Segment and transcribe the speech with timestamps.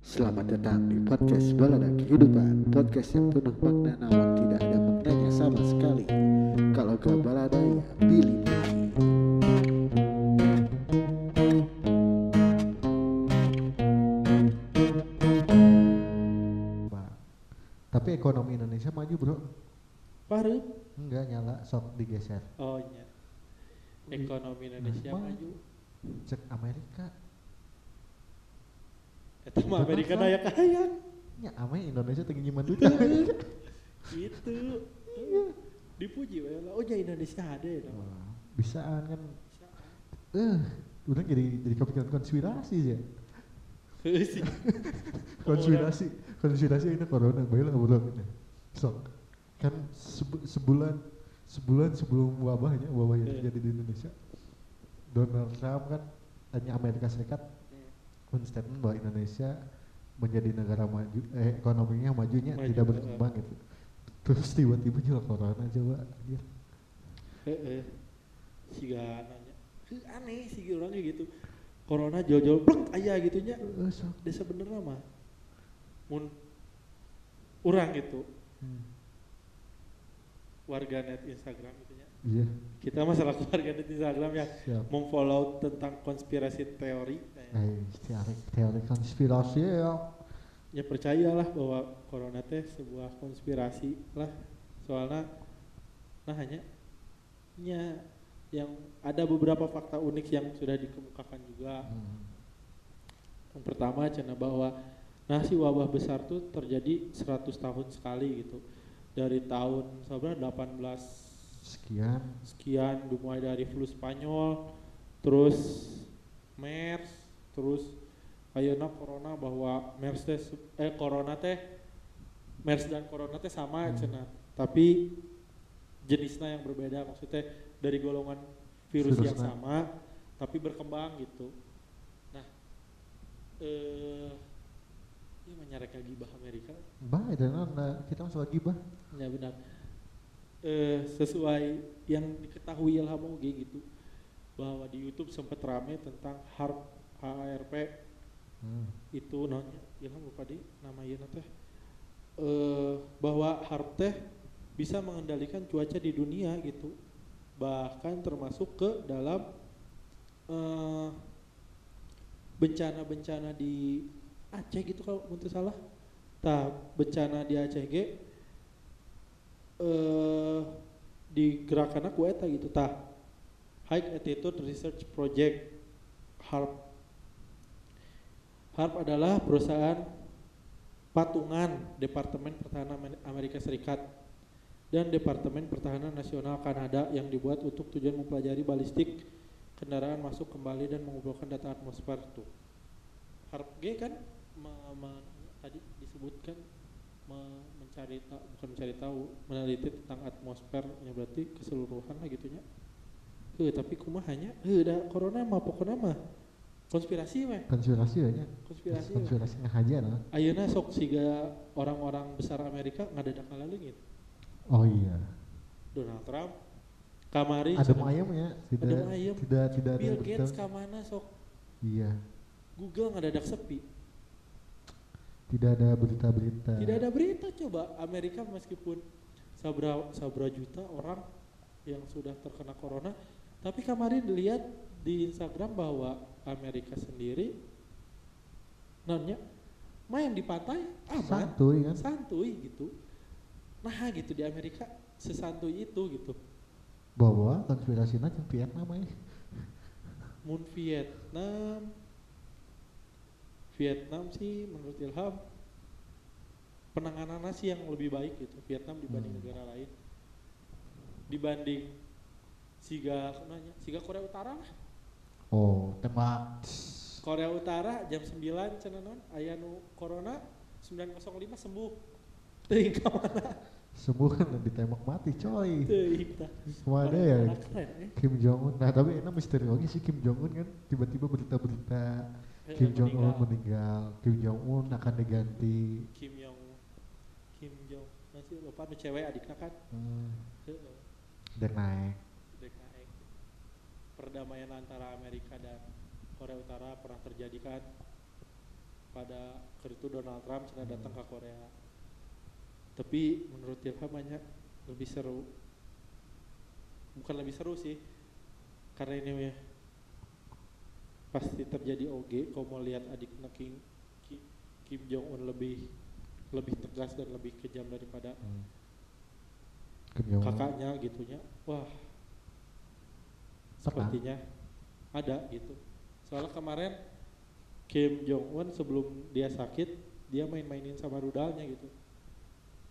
[0.00, 2.72] Selamat datang di podcast Balada Kehidupan.
[2.72, 6.08] Podcast yang penuh makna namun tidak ada maknanya sama sekali.
[6.72, 8.40] Kalau gak balada ya pilih
[17.92, 19.36] Tapi ekonomi Indonesia maju bro.
[20.32, 20.56] Baru?
[20.96, 22.40] Enggak nyala sok digeser.
[22.56, 23.04] Oh iya.
[24.08, 25.50] Ekonomi Indonesia Nah, maju.
[26.24, 27.19] Cek Amerika
[29.50, 30.82] Itu mah Amerika daya kaya
[31.40, 32.80] Ya ame Indonesia tinggi nyiman duit
[34.10, 34.56] Gitu.
[35.96, 36.72] Dipuji we lah.
[36.76, 37.82] Oh ya Indonesia ada ya
[38.56, 39.20] Bisaan kan.
[40.32, 40.56] Eh
[41.08, 42.98] udah jadi jadi kepikiran konspirasi ya.
[45.48, 46.06] Konspirasi
[46.40, 47.44] konspirasi ini corona.
[47.44, 47.98] Baiklah bro
[48.72, 48.96] sok.
[49.60, 50.96] Kan sebu- sebulan
[51.44, 53.36] sebulan sebelum wabahnya wabah yang Iya.
[53.44, 54.10] terjadi di Indonesia
[55.10, 56.02] Donald Trump kan
[56.54, 57.42] hanya Amerika Serikat
[58.30, 59.50] menstatement bahwa Indonesia
[60.20, 62.88] menjadi negara maju eh ekonominya majunya Maju, tidak eh.
[62.92, 63.54] berkembang gitu
[64.20, 66.40] terus tiba-tiba juga corona coba anjir
[67.40, 67.80] Heeh.
[68.70, 69.54] Siga nanya.
[69.88, 71.24] Heuh, Aneh sih orang kayak gitu.
[71.88, 73.56] Corona jol-jol plek aya gitunya.
[73.56, 74.12] Eh, sok.
[74.22, 75.00] Desa bener mah.
[76.12, 76.28] Mun
[77.64, 78.28] urang gitu
[78.60, 78.84] Hmm.
[80.68, 82.04] warganet Instagram gitunya.
[82.24, 82.46] Iya.
[82.80, 84.88] Kita masalah warganet Instagram yang siap.
[84.88, 87.20] Memfollow tentang konspirasi teori.
[87.52, 89.92] eh teori teori konspirasi ya.
[90.72, 94.32] Ya percayalah bahwa corona teh sebuah konspirasi lah.
[94.88, 95.28] Soalnya
[96.24, 96.64] nah hanya
[97.60, 98.00] nya
[98.48, 98.72] yang
[99.04, 101.84] ada beberapa fakta unik yang sudah dikemukakan juga.
[101.84, 102.32] Hmm.
[103.50, 104.78] yang pertama cina bahwa
[105.26, 108.58] nah si wabah besar tuh terjadi 100 tahun sekali gitu.
[109.12, 111.29] Dari tahun sebenarnya 18
[111.60, 114.72] sekian sekian dimulai dari flu Spanyol
[115.20, 115.56] terus
[116.56, 117.08] MERS
[117.52, 117.84] terus
[118.56, 120.40] ayeuna corona bahwa MERS teh
[120.76, 121.60] eh corona teh
[122.64, 123.96] MERS dan corona teh sama Hmm.
[123.96, 125.16] cenah tapi
[126.04, 127.44] jenisnya yang berbeda maksudnya
[127.78, 128.40] dari golongan
[128.90, 129.52] virus yang Virusnya.
[129.54, 129.76] sama
[130.36, 131.52] tapi berkembang gitu
[132.32, 132.44] nah
[133.60, 134.32] eh
[135.44, 138.76] ini menyarek lagi bah Amerika bah itu nah, kita masuk lagi bah
[139.18, 139.52] Ya benar.
[140.60, 143.80] Eh, sesuai yang diketahui Ilham Oge gitu.
[144.60, 146.78] Bahwa di YouTube sempat rame tentang HARP
[147.24, 147.74] HARP
[148.60, 148.92] Hmm.
[149.08, 151.46] itu namanya Ilham lupa deh nama ieu teh.
[152.36, 154.12] Eh bahwa HARP teh
[154.76, 156.92] bisa mengendalikan cuaca di dunia gitu.
[157.56, 159.48] Bahkan termasuk ke dalam
[160.52, 161.08] eh
[162.60, 164.04] bencana-bencana di
[164.52, 165.72] Aceh gitu kalau mun teu salah.
[166.44, 166.68] Tah
[167.00, 168.04] bencana di Aceh ge
[169.80, 170.60] eh
[171.30, 172.90] di gerakan aku eta gitu tah
[173.88, 175.66] High Altitude Research Project
[176.46, 176.72] HARP
[178.78, 179.98] HARP adalah perusahaan
[181.10, 183.98] patungan Departemen Pertahanan Amer- Amerika Serikat
[184.90, 189.22] dan Departemen Pertahanan Nasional Kanada yang dibuat untuk tujuan mempelajari balistik
[189.78, 192.46] kendaraan masuk kembali dan mengumpulkan data atmosfer tuh.
[193.54, 194.12] HARP G kan
[194.58, 195.26] me- me-
[195.62, 196.54] tadi disebutkan
[197.78, 202.62] mencari tahu bukan mencari tahu meneliti tentang atmosfernya berarti keseluruhan lah gitunya.
[203.60, 206.16] Heuh, tapi kumahanya heuh da corona mah pokokna mah
[206.90, 213.06] konspirasi weh konspirasi ya nya konspirasi konspirasi ngahaja nah Ayeuna sok siga orang-orang besar Amerika
[213.14, 213.94] ngadadak ngaleungit.
[214.66, 215.20] oh iya
[215.94, 216.50] Donald Trump
[217.30, 219.34] kamari ada ayam ya tidak Adem ayam.
[219.38, 220.18] tidak tidak ada Bill.
[220.18, 221.24] Gates ka mana sok
[221.78, 222.10] iya
[222.74, 223.84] Google ngadadak sepi.
[225.50, 226.72] Tidak ada berita-berita.
[226.78, 227.98] Tidak ada berita coba.
[227.98, 229.02] Amerika meskipun
[229.58, 231.20] sabra sabra juta orang
[231.84, 233.10] yang sudah terkena corona,
[233.60, 234.62] tapi kemarin dilihat
[235.02, 237.56] di Instagram bahwa Amerika sendiri
[239.04, 239.36] nonnya
[240.06, 241.96] main di pantai aman, santuy kan?
[241.98, 242.94] Santuy gitu.
[243.82, 244.86] Nah gitu di Amerika
[245.18, 246.32] sesantuy itu gitu.
[247.10, 249.18] bahwa konspirasinya yang Vietnam ya
[250.40, 251.80] Mun Vietnam
[253.80, 255.40] Vietnam sih menurut Ilham
[256.92, 259.40] penanganannya sih yang lebih baik gitu Vietnam dibanding Hmm.
[259.40, 259.88] negara lain.
[261.30, 261.82] Dibanding
[262.82, 264.70] siga nanya siga Korea Utara lah.
[265.48, 266.60] Oh tembak
[267.24, 268.36] Korea Utara jam 9
[268.76, 270.42] cenah non aya nu corona
[270.84, 271.16] 905
[271.56, 271.92] sembuh.
[272.68, 273.56] Teuing ka mana?
[273.94, 275.86] Sembuh kan ditembak mati coy.
[275.86, 276.50] Teuing tah
[277.00, 277.38] ada ya.
[277.78, 278.10] eh.
[278.18, 278.74] Kim Jong Un.
[278.78, 282.26] Nah tapi enak misteri lagi sih Kim Jong Un kan tiba-tiba berita-berita
[282.76, 284.02] Kim Jong Un meninggal.
[284.22, 286.06] Kim Jong Un akan diganti.
[286.14, 286.58] Kim Jong
[287.58, 289.72] Kim Jong masih lupa nu cewek adiknya kan?
[289.90, 290.30] Hmm,
[291.58, 292.16] dan naik
[292.62, 293.08] dek naik
[294.14, 295.82] perdamaian antara Amerika dan
[296.38, 297.82] Korea Utara pernah terjadi kan?
[299.10, 299.58] Pada
[299.90, 301.66] itu Donald Trump sudah datang ke Korea.
[302.94, 304.42] Tapi menurut Ilham banyak
[304.86, 305.42] lebih seru.
[307.18, 307.98] Bukan lebih seru sih
[308.94, 309.52] karena ini ya
[311.30, 313.78] pasti terjadi OG kalau mau lihat adiknya King
[314.26, 314.46] Ki-
[314.86, 315.86] Kim Jong Un lebih
[316.50, 318.66] lebih tegas dan lebih kejam daripada Hmm.
[320.10, 321.86] Kim kakaknya gitunya wah.
[323.78, 324.36] Sepertinya
[325.14, 325.78] ada gitu.
[326.26, 326.92] Soalnya kemarin
[327.86, 329.88] Kim Jong Un sebelum dia sakit
[330.30, 331.86] dia main-mainin sama rudalnya gitu.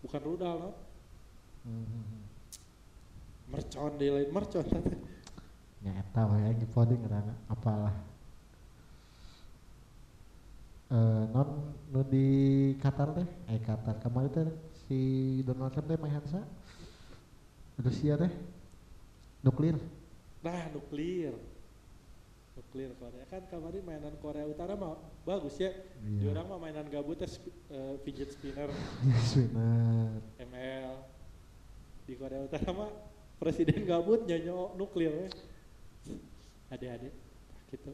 [0.00, 0.72] Bukan rudal no?
[1.68, 2.20] Hmm, hmm,
[3.52, 4.64] mercon dia lain mercon.
[5.80, 5.96] Ya
[6.28, 7.96] we yang dipoding ngarana apalah.
[10.90, 12.26] Eh non nu di
[12.82, 14.02] Qatar teh, eh Qatar.
[14.02, 14.46] Kemarin teh
[14.82, 14.98] si
[15.46, 16.42] Donald Trump teh main sa
[17.78, 18.32] Rusia teh
[19.40, 19.78] nuklir.
[20.42, 21.36] nah nuklir.
[22.58, 23.24] Nuklir Korea.
[23.30, 25.70] Kan kemarin mainan Korea Utara mah bagus ya.
[26.02, 26.34] Di Iya.
[26.34, 28.68] orang mah mainan gabutnya sp- eh, fidget spinner.
[29.38, 30.18] Benar.
[30.42, 30.92] ML
[32.04, 32.90] di Korea Utara mah
[33.38, 35.26] presiden gabut nyonyo nuklir we.
[36.70, 37.14] adik-adik
[37.70, 37.90] gitu.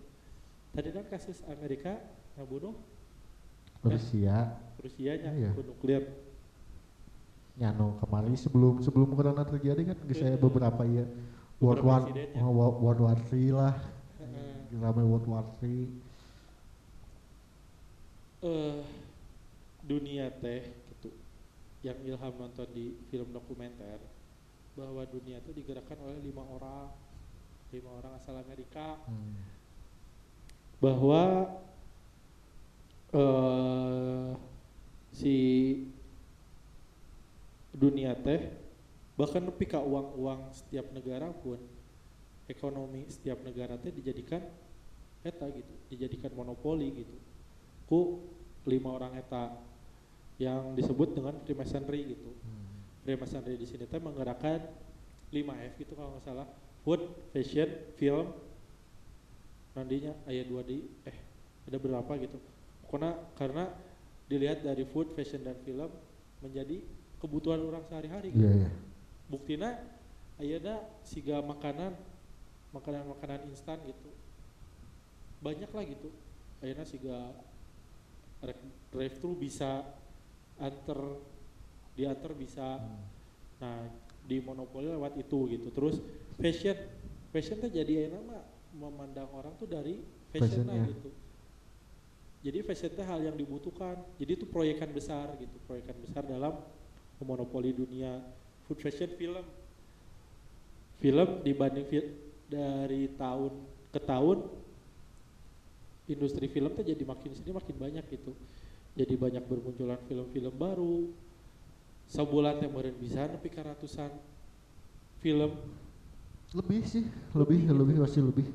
[0.73, 1.97] Tadi kan kasus Amerika
[2.37, 2.77] ngabunuh
[3.81, 4.57] Rusia.
[4.83, 5.51] Rusia nya Iya.
[5.57, 6.03] nuklir.
[7.57, 8.37] Nyano kemarin.
[8.37, 11.07] Sebelum sebelum corona terjadi kan geus saya beberapa ya
[11.63, 12.03] World War
[12.45, 13.75] oh, Wo- World War 3 lah.
[14.77, 15.89] Ramai World War 3.
[18.45, 18.85] eh
[19.81, 20.63] dunia teh
[20.93, 21.09] gitu.
[21.81, 23.97] Yang Ilham nonton di film dokumenter
[24.77, 26.93] bahwa dunia itu digerakkan oleh lima orang.
[27.73, 29.01] Lima orang asal Amerika.
[29.09, 29.57] Hmm.
[30.77, 31.49] bahwa
[33.15, 34.31] eh
[35.15, 35.37] si
[37.77, 38.53] dunia teh
[39.17, 41.61] bahkan nepi ka uang-uang setiap negara pun
[42.49, 44.45] ekonomi setiap negara teh dijadikan
[45.27, 47.17] eta gitu dijadikan monopoli gitu.
[47.87, 48.01] Ku
[48.67, 49.55] lima orang eta
[50.37, 52.31] yang disebut dengan Freemasonry gitu.
[52.31, 52.83] Hmm.
[53.03, 54.63] Freemasonry di sini teh menggerakkan
[55.33, 56.47] 5F gitu kalau nggak salah.
[56.87, 57.03] Food,
[57.35, 57.67] fashion,
[57.99, 58.31] film
[59.75, 61.19] nantinya ayat dua di eh
[61.69, 62.39] ada berapa gitu
[62.87, 63.67] pokoknya karena
[64.31, 65.91] dilihat dari food, fashion dan film
[66.41, 66.79] menjadi
[67.19, 68.47] kebutuhan orang sehari-hari gitu.
[68.47, 68.71] Iya
[69.27, 69.75] buktina
[70.39, 71.99] ayana siga makanan
[72.71, 74.11] makanan-makanan instan gitu
[75.43, 76.15] banyak lah gitu
[76.63, 77.35] ayana siga
[78.95, 79.83] drive thru bisa
[80.63, 81.01] anter
[81.99, 83.03] diantar bisa Hmm.
[83.57, 83.79] nah
[84.29, 85.97] di monopoli lewat itu gitu terus
[86.37, 86.77] fashion
[87.33, 88.43] fashion tuh jadi ayana mah
[88.77, 89.99] memandang orang tuh dari
[90.31, 90.93] fashion Fashionnya.
[90.93, 91.09] gitu
[92.45, 93.97] jadi fashion teh hal yang dibutuhkan.
[94.21, 96.57] Jadi itu proyekan besar gitu proyekan besar dalam
[97.23, 98.23] monopoli dunia
[98.69, 99.45] food fashion film.
[100.97, 102.13] Film dibanding fi-
[102.49, 103.53] dari tahun
[103.93, 104.39] ke tahun
[106.07, 108.33] industri film tuh jadi makin sini makin banyak gitu.
[108.97, 111.13] Jadi banyak bermunculan film-film baru.
[112.07, 114.15] Sebulan teh meureun bisa ka ratusan
[115.21, 115.53] film.
[116.55, 117.05] Lebih sih,
[117.35, 118.47] lebih lebih pasti lebih.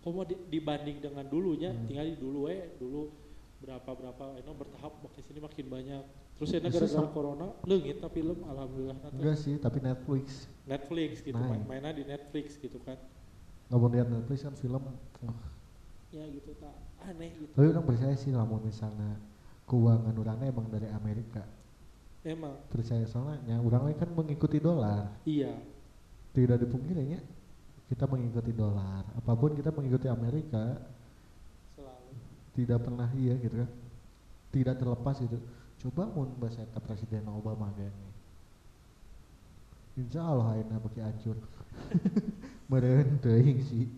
[0.00, 1.84] Komo di- dibanding dengan dulunya Hmm.
[1.84, 3.12] tinggal di dulu eh dulu
[3.60, 6.02] berapa berapa eno bertahap makin sini makin banyak
[6.34, 10.48] terus ya gara-gara corona leungit tapi film alhamdulillah nanti Enggak sih, tapi Netflix.
[10.64, 11.52] Netflix gitu Nah.
[11.52, 12.96] main mainnya di Netflix gitu kan
[13.68, 14.80] Nggak mau lihat Netflix kan film.
[14.80, 15.40] wah.
[16.10, 19.20] ya gitu tak aneh gitu Tapi orang percaya sih lamun misalnya
[19.64, 21.44] keuangan orangnya emang dari Amerika.
[22.22, 25.12] emang Percaya soalnya orangnya kan mengikuti dolar.
[25.22, 25.52] iya
[26.32, 27.20] Tidak dipungkirinya
[27.90, 29.02] kita mengikuti dolar.
[29.18, 30.78] Apa pun kita mengikuti Amerika,
[31.74, 32.14] selalu
[32.54, 33.70] tidak pernah iya gitu kan.
[34.54, 35.38] Tidak terlepas itu.
[35.82, 38.10] Coba mun bahasa Presiden Obama gini.
[39.98, 41.36] Insya Allah ayeuna beki hancur.
[42.70, 43.90] Meureun teuing sih.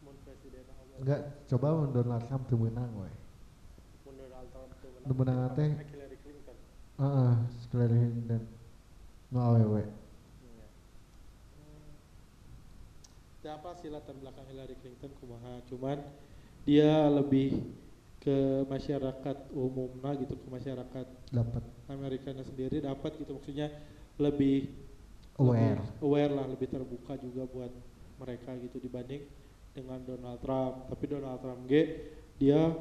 [0.00, 1.20] mun presiden Obama Enggak,
[1.52, 3.10] coba mun Donald Trump teu meunang we.
[4.08, 6.56] mun Donald Trump tuh menang teh Hillary Clinton
[7.00, 7.34] heeh,
[8.28, 8.42] dan
[9.30, 9.84] nu awewe.
[9.84, 10.66] Iya.
[13.40, 13.56] Hmm.
[13.56, 15.10] apa sih latar belakang Hillary Clinton?
[15.16, 15.64] Kumaha?
[15.68, 15.98] Cuman
[16.68, 17.56] dia lebih
[18.20, 21.62] ke masyarakat umumnya gitu ke masyarakat Dapat.
[21.88, 23.32] Amerikanya sendiri dapat gitu.
[23.32, 23.72] Maksudnya
[24.20, 24.68] lebih
[25.40, 25.80] aware.
[25.80, 27.72] lebih aware lah lebih terbuka juga buat
[28.20, 29.24] mereka gitu dibanding
[29.72, 30.92] dengan Donald Trump.
[30.92, 31.72] Tapi Donald Trump G
[32.36, 32.76] dia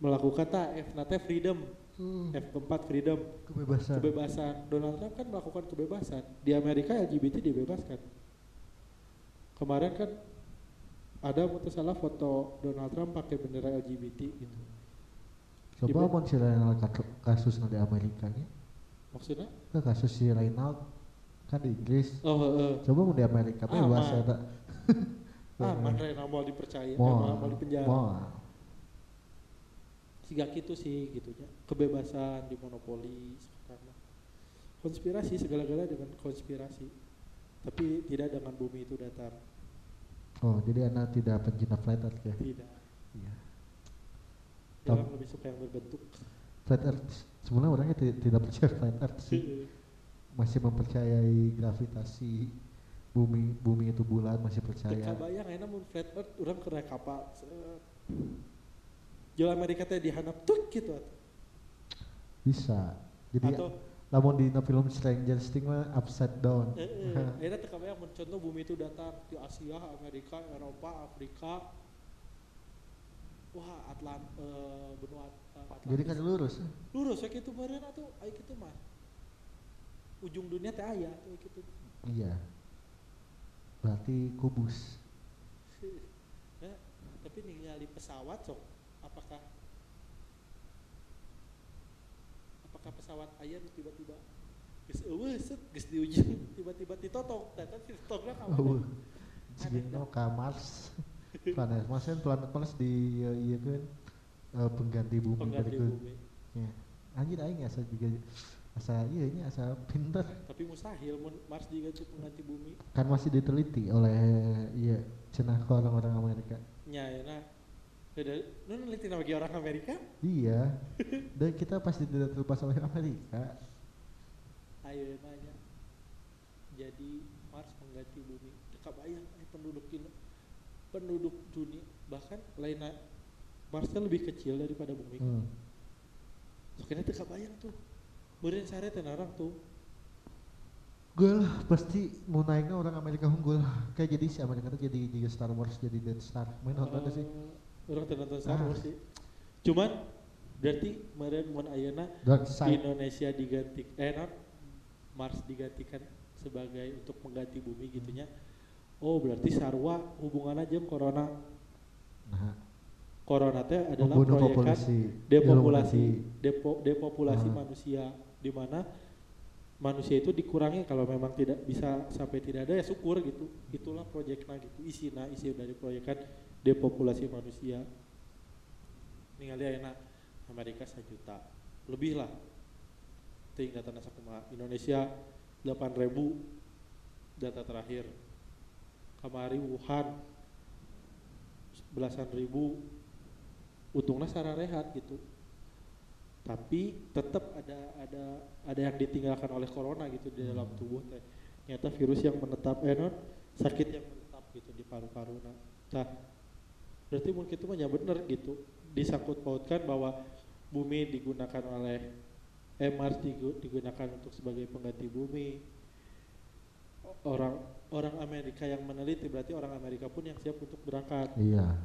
[0.00, 1.68] melakukan tak F nate freedom.
[2.00, 3.20] Hmm, F keempat freedom.
[3.44, 4.00] Kebebasan.
[4.00, 4.54] kebebasan.
[4.72, 6.22] Donald Trump kan melakukan kebebasan.
[6.40, 8.21] Di Amerika LGBT dibebaskan
[9.62, 10.10] kemarin kan
[11.22, 14.58] ada waktu salah foto Donald Trump pakai bendera LGBT gitu
[15.82, 16.78] Coba mun si Reynald
[17.26, 18.46] kasus di Amerika nya.
[19.10, 20.78] maksudnya Ke kasus si Reynald
[21.50, 22.22] kan di Inggris.
[22.22, 22.72] oh heeh.
[22.86, 23.86] Coba mun di Amerika Aman.
[23.86, 24.36] bebas eta.
[25.62, 27.22] aman Rena mau dipercaya eh, Mau.
[27.22, 28.14] mau, mau dipenjara Mau.
[30.26, 33.98] Siga gitu sih gitunya kebebasan di monopoli sekarang mah.
[34.82, 36.86] konspirasi segala-gala dengan konspirasi
[37.62, 39.30] tapi tidak dengan bumi itu datar
[40.42, 42.34] Oh, jadi anak tidak pencinta flat earth ya?
[42.34, 42.70] tidak
[43.12, 43.32] Iya.
[44.90, 46.02] orang lebih suka yang berbentuk
[46.66, 47.10] Flat earth
[47.42, 49.42] sebenarnya orangnya ti- tidak percaya flat earth sih.
[50.32, 52.48] masih mempercayai gravitasi
[53.12, 57.20] bumi bumi itu bulan masih percaya Teka bayang enak mun flat earth orang kena kapal.
[59.32, 60.98] Jalan Amerika teh dihanap tuh gitu
[62.42, 62.98] bisa
[63.30, 63.70] jadi atau
[64.12, 66.76] lamun di film Stranger Things mah upside down.
[66.76, 71.72] Eh, eh, akhirnya teka bayang mun contoh bumi itu datar di Asia, Amerika, Eropa, Afrika.
[73.56, 75.88] Wah Atlant eh, benua eh, Atlantis.
[75.88, 76.54] Jadi kan lurus.
[76.92, 78.76] Lurus ya gitu meureun atuh aya kitu mah.
[80.20, 81.64] Ujung dunia teh aya tuh
[82.12, 82.36] iya.
[83.80, 85.00] Berarti kubus.
[86.60, 86.76] Nah,
[87.24, 88.60] tapi ningali pesawat sok
[89.00, 89.40] apakah
[92.82, 94.18] apakah pesawat aya nu tiba-tiba.
[94.90, 97.54] Geus eueuh set geus di ujung tiba-tiba ditotok.
[97.54, 98.90] Dan ditotokna ka oh mana
[99.54, 100.90] Cigino ke Mars.
[101.54, 103.82] Planet Mars kan planet Mars di iya kan
[104.58, 106.10] eh, pengganti bumi pengganti bumi.
[106.58, 106.68] Ya
[107.14, 108.10] anjir aing asa juga
[108.74, 110.26] asa iya ini asa pinter.
[110.50, 112.74] Tapi mustahil Mars diganti pengganti bumi.
[112.90, 114.18] Kan masih diteliti oleh
[114.74, 114.98] iya
[115.30, 116.58] cenah orang-orang Amerika.
[116.90, 117.40] Nya ya nah
[118.12, 118.32] beda
[118.68, 119.96] nu neliti bagi orang Amerika?
[120.20, 120.76] Iya.
[121.38, 123.56] Dan kita pasti tidak terlepas oleh Amerika.
[124.84, 125.54] Ayo nanya
[126.76, 128.52] jadi Mars mengganti bumi.
[128.76, 130.10] Teka bayang eh, penduduk ini
[130.92, 131.80] penduduk dunia.
[132.12, 132.92] Bahkan lainnya
[133.72, 135.16] Marsnya lebih kecil daripada bumi.
[135.16, 135.48] Hmm.
[136.76, 137.72] Soalnya teka bayang tuh.
[138.44, 139.56] Beren sare teh narang tuh.
[141.16, 143.64] Gol pasti mau naiknya orang Amerika unggul.
[143.96, 146.48] Kayak jadi si Amerika tuh jadi jadi Star Wars jadi Death Star.
[146.64, 147.26] Main nonton Eh, sih
[147.90, 148.66] Orang nonton Star Ah.
[148.70, 148.94] Wars sih.
[149.66, 149.90] Cuman
[150.62, 152.06] Berarti meren mun ayeuna
[152.46, 152.78] Side.
[152.78, 154.30] Indonesia diganti eh non
[155.18, 155.98] Mars digantikan
[156.38, 158.30] sebagai untuk mengganti bumi gitunya.
[159.02, 161.26] Oh berarti sarwa hubungannya jeung corona.
[162.30, 162.54] Nah.
[163.26, 166.02] Corona teh adalah membunuh proyekan populasi depopulasi
[166.38, 167.54] depo, depopulasi Ah.
[167.66, 168.02] manusia
[168.38, 168.86] di mana
[169.82, 170.86] manusia itu dikurangi.
[170.86, 173.50] Kalau memang tidak bisa sampai tidak ada ya syukur gitu.
[173.74, 174.78] Itulah proyeknya gitu.
[174.86, 176.22] Isi nah isi dari proyekan
[176.62, 177.82] depopulasi manusia.
[179.36, 179.92] Ningali ayeuna
[180.46, 181.42] Amerika sejuta
[181.90, 182.30] lebih lah.
[183.58, 185.10] Tingkat tanah sakuma Indonesia
[185.66, 188.06] 8000 data terakhir.
[189.18, 190.18] Kamari Wuhan
[191.92, 192.80] belasan ribu.
[193.92, 195.20] Untungnya secara rehat gitu.
[196.42, 198.24] Tapi tetap ada ada
[198.66, 201.22] ada yang ditinggalkan oleh corona gitu di dalam tubuh teh.
[201.62, 203.14] Ternyata virus yang menetap eh non?
[203.54, 205.38] Sakit yang menetap gitu di paru-paru
[205.92, 206.08] nah
[207.12, 208.56] berarti mungkin itu mah ya bener gitu.
[208.96, 210.16] Disangkut pautkan bahwa
[210.72, 212.00] bumi digunakan oleh
[212.80, 215.60] eh Mars digu- digunakan untuk sebagai pengganti bumi.
[217.28, 217.60] Orang
[217.92, 221.36] orang Amerika yang meneliti berarti orang Amerika pun yang siap untuk berangkat.
[221.36, 221.76] Iya.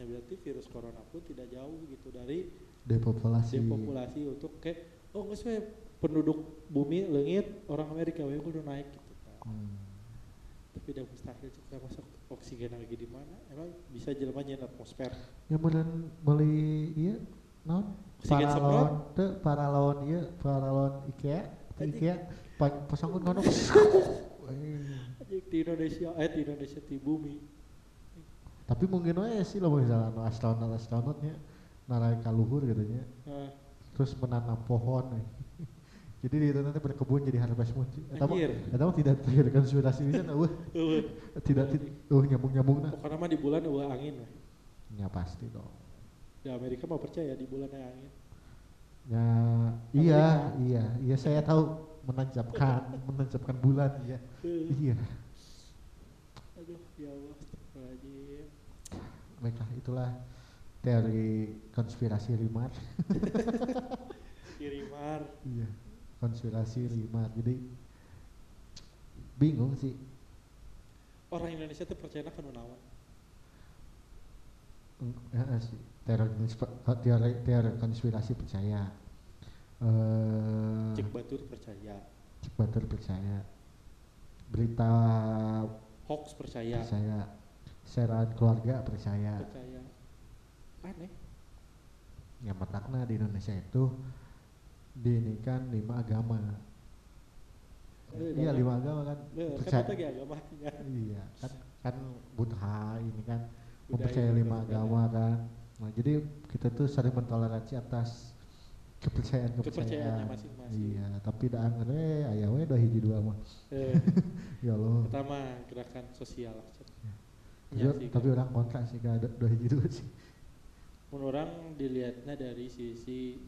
[0.00, 2.48] Ya berarti virus corona pun tidak jauh gitu dari
[2.88, 3.60] depopulasi.
[3.60, 5.68] depopulasi untuk kayak oh nggak
[6.00, 9.38] penduduk bumi lengit orang Amerika we kudu naik gitu kan.
[9.44, 9.87] Hmm.
[10.78, 13.34] Tapi udah mustahil juga masuk oksigen lagi di mana?
[13.50, 15.10] Emang bisa jelema nyeun atmosfer?
[15.50, 17.18] Yang beneran beli iya
[17.66, 17.98] non?
[18.22, 21.90] Paralon teu paralon iya paralon IKEA teu.
[21.90, 22.14] IKEA
[22.86, 23.42] pasangkeun ngono
[25.18, 27.34] Anjing, di Indonesia eh di Indonesia di bumi.
[28.62, 31.34] Tapi mungkin aja sih lo misalnya no astronot astronotnya
[31.90, 33.50] narai ka luhur gitu nya nah,
[33.98, 35.26] terus menanam pohon nih.
[36.18, 40.50] Jadi di itu nanti berkebun jadi harvest moon eta mah tidak tidak konspirasi bisa eueuh
[40.74, 41.02] eueuh.
[41.46, 44.28] tidak ti- eueuh nyambung-nyambung nah pokoknya mah di bulan eueuh angin we.
[44.98, 45.70] ya pasti dong.
[46.42, 48.10] Di Amerika mah percaya di bulan ada angin.
[49.08, 49.26] Ya
[49.94, 50.24] iya
[50.58, 54.18] iya iya saya tahu menancapkan menancapkan bulan iya.
[54.42, 54.74] Heuh.
[54.74, 54.96] iya.
[56.58, 57.36] Aduh ya Allah
[59.38, 60.10] baiklah itulah
[60.82, 62.74] teori konspirasi rimar.
[64.58, 65.70] Kirimar iya
[66.18, 67.54] konspirasi rimar jadi
[69.38, 69.94] bingung sih.
[71.30, 72.80] Orang Indonesia tuh percaya kan naon
[74.98, 75.78] Eng- ya sih.
[76.02, 76.26] Teori
[77.04, 78.82] teori teori konspirasi percaya.
[79.78, 81.94] Eh cek batur percaya.
[82.42, 83.38] Cek batur percaya.
[84.50, 84.90] Berita
[86.10, 86.82] hoax percaya.
[86.82, 87.20] percaya.
[88.34, 89.34] Keluarga percaya.
[89.38, 89.80] Percaya.
[90.82, 91.12] Aneh.
[92.42, 93.92] Yang matakna di Indonesia itu
[94.98, 96.38] diinikan lima agama
[98.08, 101.52] Eh, iya lima agama kan Eh, kan percaya itu agamanya iya kan
[101.84, 101.94] kan
[102.34, 105.38] Buddha ini kan Budaya mempercayai lima agama kan
[105.78, 106.18] Nah, jadi
[106.50, 108.34] kita tuh saling mentoleransi atas
[108.98, 110.74] kepercayaan Kepercayaannya masing-masing.
[110.74, 113.38] Iya, tapi dah angre aya we dah hiji dua mah.
[113.70, 113.94] Eh,
[114.66, 115.06] Ya Allah.
[115.06, 115.38] pertama
[115.70, 116.66] gerakan sosial lah.
[116.74, 116.82] Cen.
[116.82, 118.34] Tapi, Iya sih, tapi kan.
[118.34, 120.02] orang kontra sih gak ada dua hiji dua sih.
[121.14, 123.38] Mun orang dilihatnya dari sisi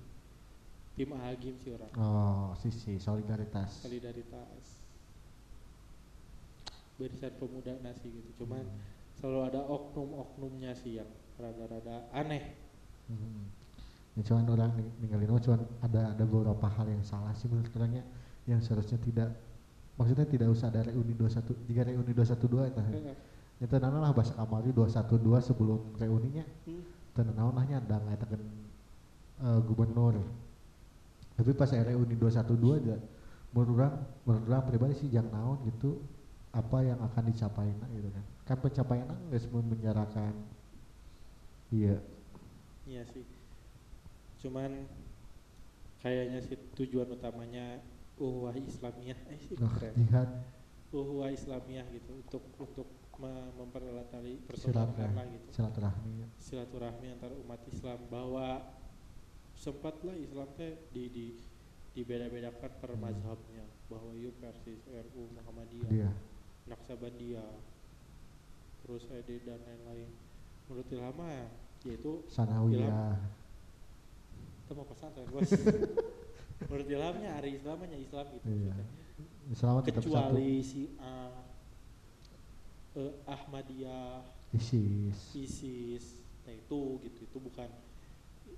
[1.00, 3.80] tim Agim sih orang Oh, sisi solidaritas.
[3.80, 4.76] solidaritas
[7.00, 8.76] barisan pemuda nasi gitu cuman Hmm.
[9.16, 11.08] selalu ada oknum-oknumnya sih yang
[11.40, 12.52] rada-rada aneh
[13.08, 13.48] Hmm.
[14.14, 17.72] Ya, cuman orang ning- ninggalin mah cuman ada ada beberapa hal yang salah sih menurut
[17.72, 18.04] orangnya
[18.44, 19.32] yang seharusnya tidak
[19.96, 23.16] maksudnya tidak usah ada reuni 21 jika reuni 212 itu Heeh.
[23.64, 26.84] itu nana lah bahasa kamari 212 sebelum reuninya Hmm.
[27.64, 28.40] nya ada ngatakan
[29.40, 30.20] uh, gubernur
[31.40, 33.00] tapi pas reuni 212 aja
[33.56, 33.94] menurut orang
[34.28, 36.04] menurut orang pribadi sih jangan naon gitu
[36.52, 38.24] apa yang akan dicapai gitu kan.
[38.44, 40.36] Kan pencapaian nggak semua menjarakan
[41.72, 41.96] iya.
[42.84, 43.24] Iya sih.
[44.44, 44.84] Cuman
[46.04, 47.80] kayaknya sih tujuan utamanya
[48.20, 49.16] uhwah Islamiyah.
[49.32, 49.96] Eh sih Wah, keren.
[49.96, 50.28] jihad.
[50.92, 55.48] Uhwah Islamiyah gitu untuk untuk me- mempererat tali persaudaraan lah gitu.
[55.56, 56.28] Silaturahmi.
[56.36, 58.60] Silaturahmi antar umat Islam bahwa
[59.60, 61.26] sempatlah Islam teh di di
[61.92, 63.02] dibeda-bedakan per Hmm.
[63.04, 63.64] mazhabnya.
[63.92, 66.14] Bahwa yuk persis RU Muhammadiyah
[66.70, 67.52] Naksabandiyah
[68.80, 70.08] terus ED dan lain-lain.
[70.70, 71.50] Menurut Ilham mah
[71.84, 73.18] yaitu sanawiyah.
[74.64, 75.50] Kita mau pesantren bos.
[76.70, 78.86] Menurut Ilhamnya hari Islamnya Islam gitu maksudnya.
[79.50, 80.08] Islam tetap satu.
[80.08, 81.12] Kecuali si A
[82.96, 84.22] eh, Ahmadiyah
[84.54, 85.18] ISIS.
[85.34, 86.04] ISIS.
[86.46, 87.66] Nah itu gitu itu bukan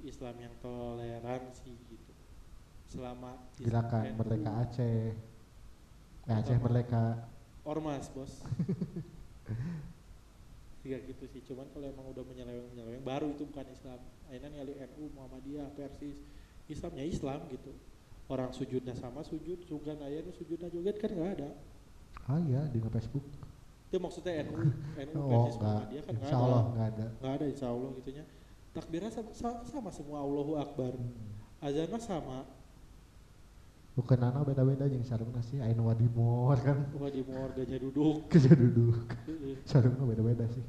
[0.03, 2.13] Islam yang toleransi gitu.
[2.89, 5.17] Selama gerakan merdeka Aceh.
[6.29, 7.29] Eh, Aceh merdeka.
[7.63, 8.43] Ormas bos.
[10.83, 14.01] Tiga gitu sih cuman kalau emang udah menyeleweng menyeleweng baru itu bukan Islam.
[14.27, 16.19] Akhirnya nyali NU Muhammadiyah Persis.
[16.67, 17.71] Islamnya Islam gitu.
[18.27, 21.51] Orang sujudnya sama sujud juga ayahnya sujudnya joget kan nggak ada.
[22.27, 23.23] Ah iya di Facebook.
[23.91, 24.59] Itu maksudnya NU
[25.07, 26.61] NU oh Persis enggak Muhammadiyah kan nggak insya ada.
[26.67, 27.07] nggak ada.
[27.23, 28.25] Nggak ada insya Allah gitunya
[28.73, 30.97] takbirnya sama, sama, semua Allahu Akbar.
[30.97, 31.65] Hmm.
[31.65, 32.39] azan mah sama.
[33.93, 36.89] Bukan nana beda-beda yang sarungna sih Ainu Wadimor kan?
[36.97, 38.25] Wah di mau harganya duduk.
[38.33, 39.05] Kerja duduk.
[39.29, 39.61] Heeh.
[39.69, 40.65] sarungna beda-beda sih